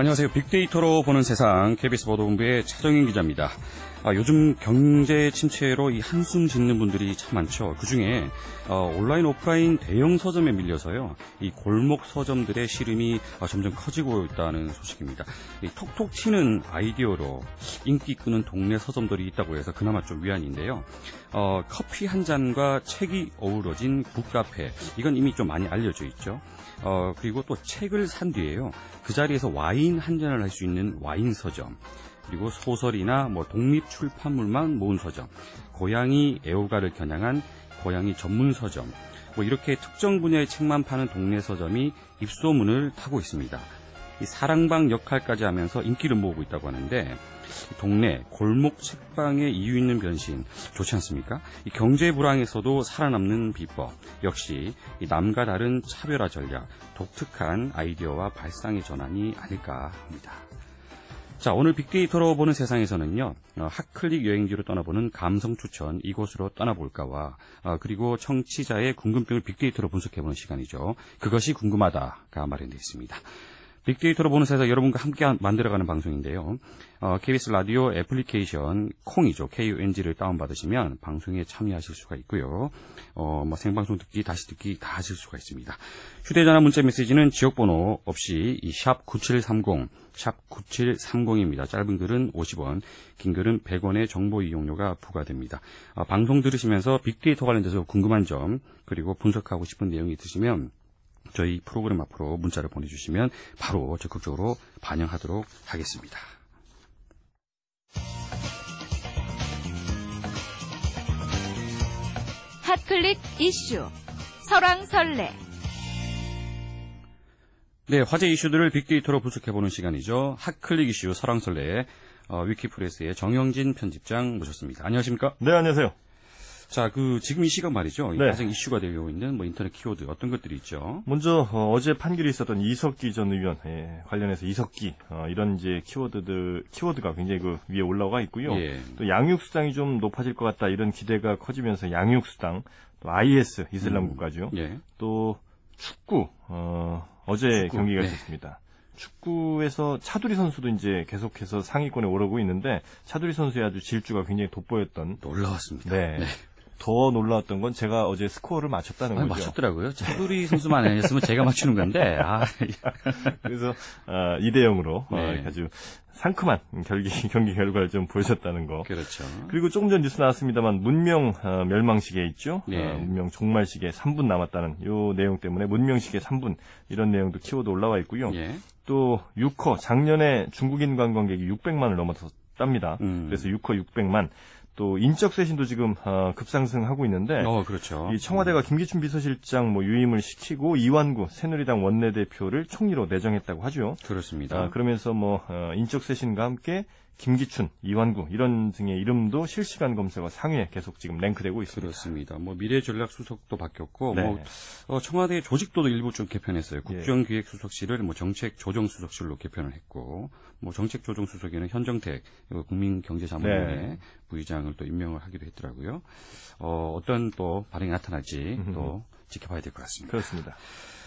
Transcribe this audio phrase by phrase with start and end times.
[0.00, 0.30] 안녕하세요.
[0.30, 3.50] 빅데이터로 보는 세상 KBS 보도본부의 차정인 기자입니다.
[4.02, 7.76] 아, 요즘 경제 침체로 이 한숨 짓는 분들이 참 많죠.
[7.78, 8.30] 그 중에
[8.66, 11.16] 어, 온라인 오프라인 대형 서점에 밀려서요.
[11.40, 15.26] 이 골목 서점들의 시름이 아, 점점 커지고 있다는 소식입니다.
[15.60, 17.42] 이 톡톡 튀는 아이디어로
[17.84, 20.82] 인기 끄는 동네 서점들이 있다고 해서 그나마 좀 위안인데요.
[21.32, 26.40] 어, 커피 한 잔과 책이 어우러진 북카페 이건 이미 좀 많이 알려져 있죠.
[26.82, 28.70] 어, 그리고 또 책을 산 뒤에요.
[29.04, 31.76] 그 자리에서 와인 한 잔을 할 수 있는 와인 서점.
[32.28, 35.26] 그리고 소설이나 뭐 독립 출판물만 모은 서점,
[35.72, 37.42] 고양이 애호가를 겨냥한
[37.82, 38.92] 고양이 전문 서점,
[39.34, 43.58] 뭐 이렇게 특정 분야의 책만 파는 동네 서점이 입소문을 타고 있습니다.
[44.20, 47.16] 이 사랑방 역할까지 하면서 인기를 모으고 있다고 하는데
[47.78, 51.40] 동네 골목 책방의 이유 있는 변신 좋지 않습니까?
[51.64, 59.92] 이 경제 불황에서도 살아남는 비법 역시 남과 다른 차별화 전략, 독특한 아이디어와 발상의 전환이 아닐까
[60.06, 60.32] 합니다.
[61.40, 68.18] 자, 오늘 빅데이터로 보는 세상에서는요, 어, 핫클릭 여행지로 떠나보는 감성 추천 이곳으로 떠나볼까와, 어, 그리고
[68.18, 70.96] 청취자의 궁금증을 빅데이터로 분석해보는 시간이죠.
[71.18, 73.16] 그것이 궁금하다가 마련되어 있습니다.
[73.86, 76.58] 빅데이터로 보는 세상 여러분과 함께 만들어가는 방송인데요.
[77.00, 79.48] 어, KBS 라디오 애플리케이션 콩이죠.
[79.48, 82.70] KUNG를 다운받으시면 방송에 참여하실 수가 있고요.
[83.14, 85.74] 어, 뭐 생방송 듣기, 다시 듣기 다 하실 수가 있습니다.
[86.24, 91.66] 휴대전화 문자 메시지는 지역번호 없이 샵 9730, 샵 9730입니다.
[91.66, 92.82] 짧은 글은 50원,
[93.16, 95.60] 긴 글은 100원의 정보 이용료가 부과됩니다.
[95.94, 100.70] 어, 방송 들으시면서 빅데이터 관련돼서 궁금한 점, 그리고 분석하고 싶은 내용이 있으시면
[101.32, 106.18] 저희 프로그램 앞으로 문자를 보내주시면 바로 적극적으로 반영하도록 하겠습니다.
[112.62, 113.88] 핫클릭 이슈
[114.48, 115.32] 설왕설래
[117.88, 120.36] 네, 화제 이슈들을 빅데이터로 분석해보는 시간이죠.
[120.38, 121.86] 핫클릭 이슈 설왕설래
[122.28, 124.86] 어, 위키프레스의 정영진 편집장 모셨습니다.
[124.86, 125.34] 안녕하십니까?
[125.40, 125.92] 네, 안녕하세요.
[126.70, 128.12] 자, 그 지금 이 시간 말이죠.
[128.12, 128.26] 네.
[128.26, 131.02] 가장 이슈가 되고 있는 뭐 인터넷 키워드 어떤 것들이 있죠?
[131.04, 136.64] 먼저 어, 제 판결이 있었던 이석기 전 의원 예, 관련해서 이석기 어, 이런 이제 키워드들
[136.70, 138.54] 키워드가 굉장히 그 위에 올라와 있고요.
[138.54, 138.80] 예.
[138.96, 142.62] 또 양육수당이 좀 높아질 것 같다 이런 기대가 커지면서 양육수당
[143.00, 144.08] 또 IS 이슬람 음.
[144.10, 144.52] 국가죠.
[144.56, 144.78] 예.
[144.96, 145.36] 또
[145.76, 148.06] 축구 어, 어제 축구, 경기가 네.
[148.06, 148.60] 있었습니다.
[149.00, 155.90] 축구에서 차두리 선수도 이제 계속해서 상위권에 오르고 있는데 차두리 선수의 아주 질주가 굉장히 돋보였던 놀라웠습니다.
[155.90, 156.18] 네.
[156.80, 159.40] 더 놀라웠던 건 제가 어제 스코어를 맞췄다는 아니, 거죠.
[159.40, 159.92] 맞췄더라고요.
[159.92, 162.44] 차두리 선수만 아니었으면 제가 맞추는 건데, 아,
[163.42, 163.70] 그래서
[164.06, 165.44] 어, 2대 0으로 네.
[165.46, 165.68] 아주
[166.12, 168.82] 상큼한 경기 경기 결과를 좀 보여줬다는 거.
[168.82, 169.24] 그렇죠.
[169.48, 172.62] 그리고 조금 전 뉴스 나왔습니다만 문명 어, 멸망시계 있죠.
[172.66, 172.82] 네.
[172.82, 176.56] 어, 문명 종말시계 3분 남았다는 요 내용 때문에 문명시계 3분
[176.88, 178.30] 이런 내용도 키워드 올라와 있고요.
[178.34, 178.54] 예.
[178.86, 182.98] 또 6커 작년에 중국인 관광객이 600만을 넘어섰답니다.
[183.02, 183.26] 음.
[183.28, 184.28] 그래서 6커 600만
[184.80, 188.08] 또 인적 쇄신도 지금 어, 급상승하고 있는데 어, 그렇죠.
[188.14, 193.96] 이 청와대가 김기춘 비서실장 뭐 유임을 시키고 이완구 새누리당 원내대표를 총리로 내정했다고 하죠.
[194.06, 194.58] 그렇습니다.
[194.58, 196.86] 아, 그러면서 뭐 어, 인적 쇄신과 함께
[197.20, 201.80] 김기춘, 이완구 이런 등의 이름도 실시간 검색어 상위에 계속 지금 랭크되고 있습니다.
[201.82, 202.38] 그렇습니다.
[202.38, 204.22] 뭐 미래 전략 수석도 바뀌었고 네.
[204.22, 204.42] 뭐
[204.86, 206.80] 어, 청와대 조직도도 일부 좀 개편했어요.
[206.80, 206.82] 예.
[206.82, 213.98] 국정기획수석실을 뭐 정책 조정수석실로 개편을 했고 뭐 정책 조정수석에는 현정택 그 국민경제자문위원회 네.
[214.28, 216.00] 부의장을 또 임명을 하기도 했더라고요.
[216.58, 220.10] 어, 어떤 또 반응이 나타날지 또 지켜봐야 될 것 같습니다.
[220.10, 220.56] 그렇습니다.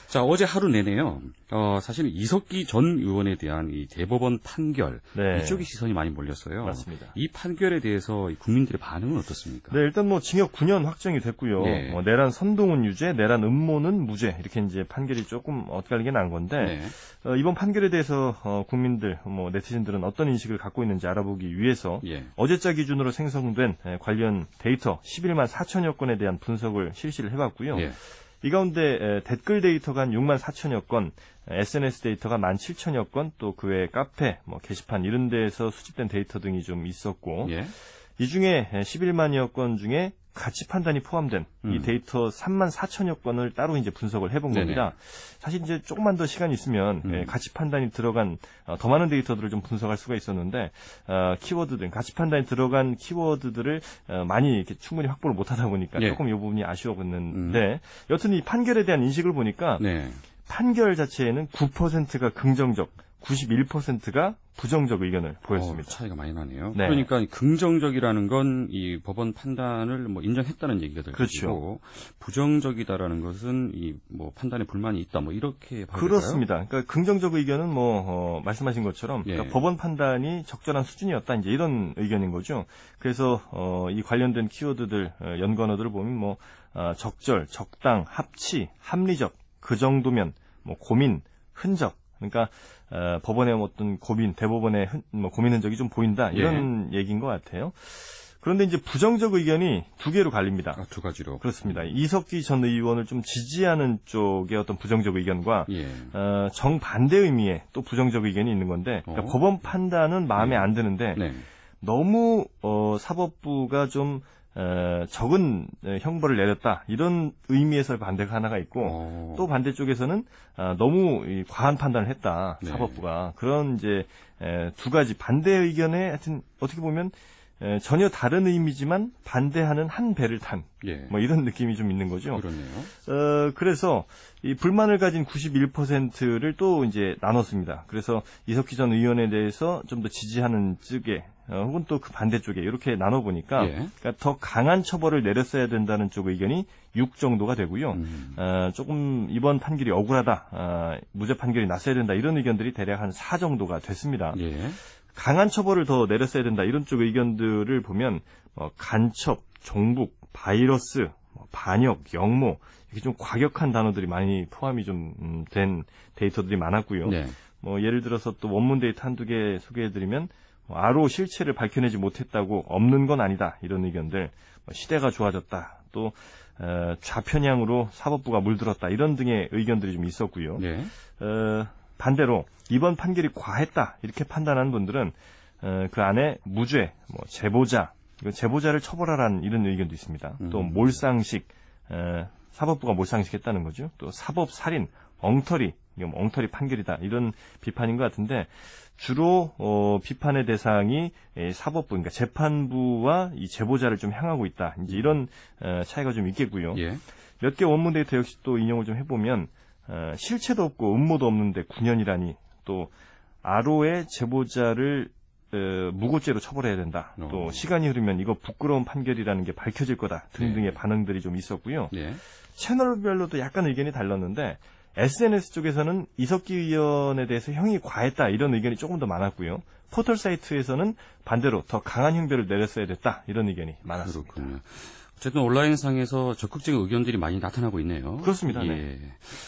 [0.07, 1.21] 자, 어제 하루 내내요.
[1.51, 5.39] 어, 사실 이석기 전 의원에 대한 이 대법원 판결 네.
[5.41, 6.65] 이쪽에 시선이 많이 몰렸어요.
[6.65, 7.07] 맞습니다.
[7.15, 9.71] 이 판결에 대해서 이 국민들의 반응은 어떻습니까?
[9.71, 11.63] 네, 일단 뭐 징역 9년 확정이 됐고요.
[11.67, 11.89] 예.
[11.91, 16.81] 뭐 내란 선동은 유죄, 내란 음모는 무죄 이렇게 이제 판결이 조금 엇갈리게 난 건데 네.
[17.29, 22.23] 어, 이번 판결에 대해서 어, 국민들, 뭐 네티즌들은 어떤 인식을 갖고 있는지 알아보기 위해서 예.
[22.35, 27.79] 어제자 기준으로 생성된 에, 관련 데이터 11만 4천여 건에 대한 분석을 실시를 해봤고요.
[27.79, 27.91] 예.
[28.43, 31.11] 이 가운데 에, 댓글 데이터가 한 6만 4천여 건,
[31.49, 36.39] 에, SNS 데이터가 1만 7천여 건, 또 그외 카페, 뭐 게시판 이런 데에서 수집된 데이터
[36.39, 37.65] 등이 좀 있었고 예.
[38.19, 41.81] 이 중에 11만여 건 중에 가치 판단이 포함된 이 음.
[41.83, 44.65] 데이터 3만 4천여 건을 따로 이제 분석을 해본 네네.
[44.65, 44.93] 겁니다.
[45.39, 47.13] 사실 이제 조금만 더 시간이 있으면 음.
[47.13, 50.71] 예, 가치 판단이 들어간 어, 더 많은 데이터들을 좀 분석할 수가 있었는데
[51.07, 56.09] 어, 키워드들 가치 판단이 들어간 키워드들을 어, 많이 이렇게 충분히 확보를 못하다 보니까 예.
[56.09, 60.09] 조금 이 부분이 아쉬웠는데 여튼 이 판결에 대한 인식을 보니까 네.
[60.47, 62.89] 판결 자체에는 9%가 긍정적,
[63.23, 65.87] 91%가 부정적 의견을 보였습니다.
[65.87, 66.73] 어, 차이가 많이 나네요.
[66.75, 66.87] 네.
[66.87, 71.47] 그러니까 긍정적이라는 건 이 법원 판단을 뭐 인정했다는 얘기가 될 그렇죠.
[71.47, 71.79] 것이고
[72.19, 76.65] 부정적이다라는 것은 이 뭐 판단에 불만이 있다 뭐 이렇게 봐야 그렇습니다.
[76.67, 79.31] 그러니까 긍정적 의견은 뭐 어, 말씀하신 것처럼 예.
[79.33, 82.65] 그러니까 법원 판단이 적절한 수준이었다 이제 이런 의견인 거죠.
[82.99, 86.37] 그래서 어, 이 관련된 키워드들 어, 연관어들을 보면 뭐
[86.75, 90.33] 아, 적절, 적당, 합치, 합리적 그 정도면
[90.63, 91.21] 뭐 고민,
[91.53, 92.49] 흔적 그러니까
[92.93, 97.73] 어, 법원의 어떤 고민, 대법원의 흔- 뭐 고민 흔적이 좀 보인다 이런 얘기인 것 같아요.
[98.39, 100.75] 그런데 이제 부정적 의견이 두 개로 갈립니다.
[100.77, 101.37] 아, 두 가지로.
[101.39, 101.83] 그렇습니다.
[101.83, 105.87] 이석기 전 의원을 좀 지지하는 쪽의 어떤 부정적 의견과 예.
[106.13, 109.31] 어, 정반대 의미의 또 부정적 의견이 있는 건데 그러니까 어?
[109.31, 110.55] 법원 판단은 마음에 네.
[110.57, 111.31] 안 드는데 네.
[111.79, 114.19] 너무 어, 사법부가 좀
[114.55, 116.83] 어, 적은 어, 형벌을 내렸다.
[116.87, 120.25] 이런 의미에서 반대가 하나가 있고 어, 또 반대쪽에서는
[120.57, 122.69] 아, 너무 이 과한 판단을 했다 네.
[122.69, 123.33] 사법부가.
[123.35, 124.05] 그런 이제
[124.41, 127.09] 에, 두 가지 반대 의견에 하여튼 어떻게 보면
[127.63, 131.07] 에, 전혀 다른 의미지만 반대하는 한 배를 탄뭐 예.
[131.19, 132.35] 이런 느낌이 좀 있는 거죠.
[132.37, 132.65] 그렇네요.
[133.07, 134.03] 어, 그래서
[134.41, 137.85] 이 불만을 가진 91%를 또 이제 나눴습니다.
[137.87, 142.95] 그래서 이석기 전 의원에 대해서 좀 더 지지하는 쪽에 어, 혹은 또 그 반대쪽에 이렇게
[142.95, 143.71] 나눠 보니까 예.
[143.99, 147.91] 그러니까 더 강한 처벌을 내렸어야 된다는 쪽 의견이 6 정도가 되고요.
[147.93, 148.33] 음.
[148.37, 153.37] 어, 조금 이번 판결이 억울하다, 어, 무죄 판결이 났어야 된다 이런 의견들이 대략 한 4
[153.37, 154.33] 정도가 됐습니다.
[154.39, 154.69] 예.
[155.15, 158.19] 강한 처벌을 더 내렸어야 된다 이런 쪽 의견들을 보면
[158.55, 162.57] 어, 간첩, 종북, 바이러스, 뭐 반역, 영모
[162.91, 165.83] 이렇게 좀 과격한 단어들이 많이 포함이 좀 음, 된
[166.15, 167.07] 데이터들이 많았고요.
[167.07, 167.25] 네.
[167.59, 170.27] 뭐 예를 들어서 또 원문 데이터 한두 개 소개해드리면
[170.67, 174.29] 뭐 아로 실체를 밝혀내지 못했다고 없는 건 아니다 이런 의견들
[174.65, 176.11] 뭐 시대가 좋아졌다 또
[176.59, 180.59] 어, 좌편향으로 사법부가 물들었다 이런 등의 의견들이 좀 있었고요.
[180.59, 180.83] 네.
[181.19, 181.67] 어,
[182.03, 185.13] 반대로 이번 판결이 과했다 이렇게 판단한 분들은
[185.61, 190.37] 어, 그 안에 무죄, 뭐 제보자, 이거 제보자를 처벌하라는 이런 의견도 있습니다.
[190.51, 190.73] 또 음.
[190.73, 191.47] 몰상식,
[191.89, 193.89] 어, 사법부가 몰상식했다는 거죠.
[193.97, 194.89] 또 사법 살인,
[195.19, 198.47] 엉터리, 이거 뭐 엉터리 판결이다 이런 비판인 것 같은데
[198.97, 204.75] 주로 어, 비판의 대상이 에, 사법부, 그러니까 재판부와 이 제보자를 좀 향하고 있다.
[204.83, 205.29] 이제 이런
[205.61, 206.75] 어, 차이가 좀 있겠고요.
[206.79, 206.97] 예.
[207.41, 209.47] 몇개 원문 데이터 역시 또 인용을 좀 해보면
[209.87, 212.35] 어, 실체도 없고 음모도 없는데 9년이라니
[212.65, 212.91] 또
[213.41, 215.09] 아로의 제보자를
[215.53, 217.13] 어, 무고죄로 처벌해야 된다.
[217.19, 217.27] 어.
[217.29, 220.73] 또 시간이 흐르면 이거 부끄러운 판결이라는 게 밝혀질 거다 등등의 네.
[220.73, 221.89] 반응들이 좀 있었고요.
[221.95, 222.13] 예.
[222.55, 224.57] 채널별로도 약간 의견이 달랐는데
[224.95, 229.61] SNS 쪽에서는 이석기 의원에 대해서 형이 과했다 이런 의견이 조금 더 많았고요.
[229.91, 234.33] 포털 사이트에서는 반대로 더 강한 형벌을 내렸어야 됐다 이런 의견이 많았습니다.
[234.33, 234.59] 그렇군요.
[235.17, 238.17] 어쨌든 온라인상에서 적극적인 의견들이 많이 나타나고 있네요.
[238.17, 238.63] 그렇습니다.
[238.65, 238.69] 예.
[238.69, 238.99] 네.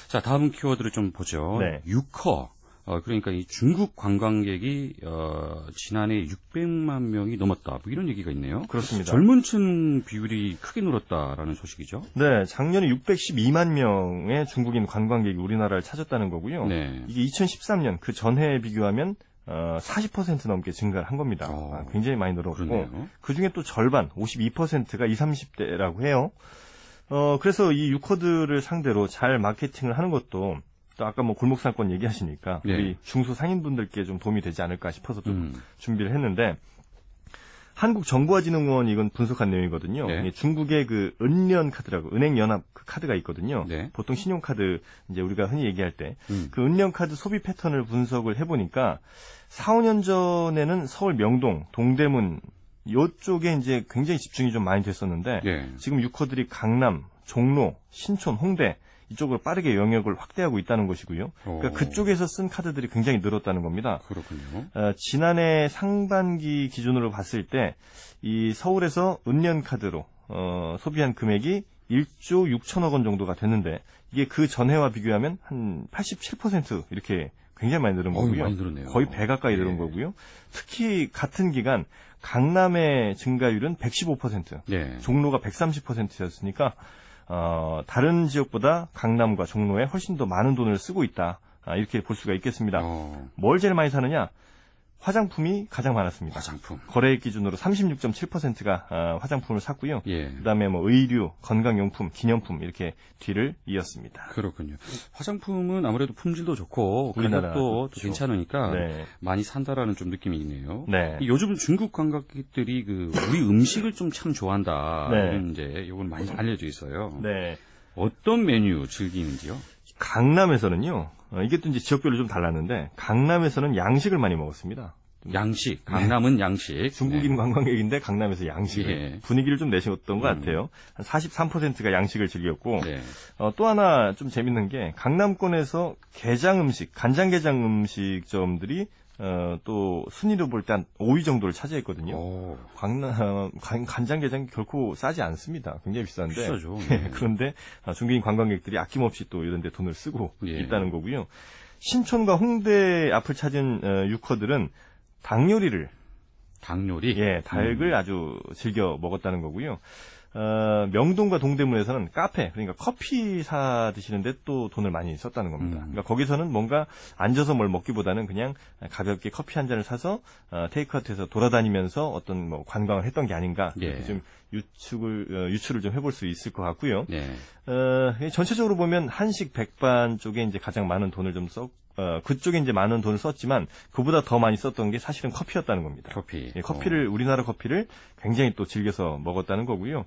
[0.07, 1.57] 자, 다음 키워드를 좀 보죠.
[1.59, 1.81] 네.
[1.85, 2.55] 유커.
[2.87, 7.79] 어, 그러니까 이 중국 관광객이 어, 지난해 600만 명이 넘었다.
[7.83, 8.61] 뭐 이런 얘기가 있네요.
[8.67, 9.09] 그렇습니다.
[9.11, 12.03] 젊은 층 비율이 크게 늘었다라는 소식이죠.
[12.13, 16.67] 네, 작년에 612만 명의 중국인 관광객이 우리나라를 찾았다는 거고요.
[16.67, 17.03] 네.
[17.07, 19.15] 이게 2013년 그 전해에 비교하면
[19.47, 21.47] 어, 40% 넘게 증가를 한 겁니다.
[21.49, 23.09] 어, 아, 굉장히 많이 늘었고.
[23.21, 26.31] 그 중에 또 절반 52%가 20, 30대라고 해요.
[27.09, 30.57] 어, 그래서 이 유커들을 상대로 잘 마케팅을 하는 것도
[30.97, 32.73] 또 아까 뭐 골목상권 얘기하시니까 네.
[32.73, 35.61] 우리 중소상인분들께 좀 도움이 되지 않을까 싶어서 좀 음.
[35.77, 36.57] 준비를 했는데
[37.75, 40.07] 한국정보화진흥원 이건 분석한 내용이거든요.
[40.07, 40.31] 네.
[40.31, 43.65] 중국의 그 은련 카드라고 은행 연합 그 카드가 있거든요.
[43.67, 43.89] 네.
[43.93, 46.47] 보통 신용카드 이제 우리가 흔히 얘기할 때 음.
[46.51, 48.99] 그 은련 카드 소비 패턴을 분석을 해보니까
[49.49, 52.39] 4, 5년 전에는 서울 명동, 동대문
[52.89, 55.69] 요쪽에 이제 굉장히 집중이 좀 많이 됐었는데 예.
[55.77, 58.77] 지금 유커들이 강남, 종로, 신촌, 홍대
[59.09, 61.31] 이쪽으로 빠르게 영역을 확대하고 있다는 것이고요.
[61.43, 61.73] 그러니까 오.
[61.73, 63.99] 그쪽에서 쓴 카드들이 굉장히 늘었다는 겁니다.
[64.07, 64.65] 그렇군요.
[64.73, 67.75] 어, 지난해 상반기 기준으로 봤을 때
[68.25, 73.81] 이 서울에서 은년 카드로 어, 소비한 금액이 1조 6천억 원 정도가 됐는데
[74.11, 78.43] 이게 그 전해와 비교하면 한 87% 이렇게 굉장히 많이 늘은 거고요.
[78.43, 78.85] 많이.
[78.85, 79.57] 거의 배 가까이 예.
[79.57, 80.15] 늘은 거고요.
[80.51, 81.85] 특히 같은 기간
[82.23, 84.97] 강남의 증가율은 115%, 네.
[84.99, 86.73] 종로가 130%였으니까
[87.27, 91.39] 어, 다른 지역보다 강남과 종로에 훨씬 더 많은 돈을 쓰고 있다.
[91.65, 92.79] 아, 이렇게 볼 수가 있겠습니다.
[92.83, 94.29] 어, 뭘 제일 많이 사느냐?
[94.99, 96.37] 화장품이 가장 많았습니다.
[96.39, 96.79] 화장품.
[96.87, 100.01] 거래액 기준으로 36.7%가 아, 화장품을 샀고요.
[100.07, 100.29] 예.
[100.29, 104.27] 그다음에 뭐 의류, 건강용품, 기념품 이렇게 뒤를 이었습니다.
[104.29, 104.77] 그렇군요.
[105.11, 108.01] 화장품은 아무래도 품질도 좋고 가격도 좋죠.
[108.07, 109.05] 괜찮으니까 네.
[109.19, 110.85] 많이 산다라는 좀 느낌이 있네요.
[110.87, 111.17] 네.
[111.21, 115.09] 이 요즘 중국 관광객들이 그 우리 음식을 좀 참 좋아한다.
[115.11, 115.17] 네.
[115.27, 117.19] 이런 이제 이건 많이 알려져 있어요.
[117.21, 117.57] 네.
[117.95, 119.57] 어떤 메뉴 즐기는지요?
[119.99, 121.09] 강남에서는요.
[121.31, 124.95] 어, 이게 또 이제 지역별로 좀 달랐는데 강남에서는 양식을 많이 먹었습니다.
[125.33, 126.91] 양식, 강남은 양식.
[126.91, 127.37] 중국인 네.
[127.37, 129.19] 관광객인데 강남에서 양식을 예.
[129.21, 130.39] 분위기를 좀 내셨던 것 음.
[130.39, 130.69] 같아요.
[130.93, 133.01] 한 43%가 양식을 즐겼고 네.
[133.39, 138.87] 어, 또 하나 좀 재밌는 게 강남권에서 게장 음식, 간장게장 음식점들이
[139.19, 142.15] 어, 또 순위로 볼 때 한 5위 정도를 차지했거든요.
[142.15, 145.79] 오, 강남 어, 간- 간장게장이 결코 싸지 않습니다.
[145.83, 146.77] 굉장히 비싼데 비싸죠.
[146.91, 147.09] 예, 네.
[147.13, 147.53] 그런데
[147.85, 150.59] 어, 중국인 관광객들이 아낌없이 또 이런 데 돈을 쓰고 예.
[150.59, 151.27] 있다는 거고요.
[151.79, 154.69] 신촌과 홍대 앞을 찾은 어, 유커들은
[155.21, 155.89] 닭 요리를
[156.61, 157.17] 닭 요리.
[157.19, 159.79] 예, 닭을 아주 즐겨 먹었다는 거고요.
[160.35, 165.77] 어, 명동과 동대문에서는 카페, 그러니까 커피 사 드시는데 또 돈을 많이 썼다는 겁니다.
[165.77, 165.91] 음.
[165.91, 168.53] 그러니까 거기서는 뭔가 앉아서 뭘 먹기보다는 그냥
[168.91, 170.19] 가볍게 커피 한 잔을 사서
[170.51, 174.03] 어, 테이크아웃해서 돌아다니면서 어떤 뭐 관광을 했던 게 아닌가 예.
[174.03, 174.21] 좀
[174.55, 177.05] 유축을 어, 유추를 좀 해볼 수 있을 것 같고요.
[177.07, 177.29] 네.
[177.67, 182.57] 어, 이 전체적으로 보면 한식 백반 쪽에 이제 가장 많은 돈을 좀 썼, 어, 그쪽에
[182.57, 186.11] 이제 많은 돈을 썼지만 그보다 더 많이 썼던 게 사실은 커피였다는 겁니다.
[186.13, 186.51] 커피.
[186.55, 187.87] 예, 커피를 우리나라 커피를
[188.21, 190.05] 굉장히 또 즐겨서 먹었다는 거고요.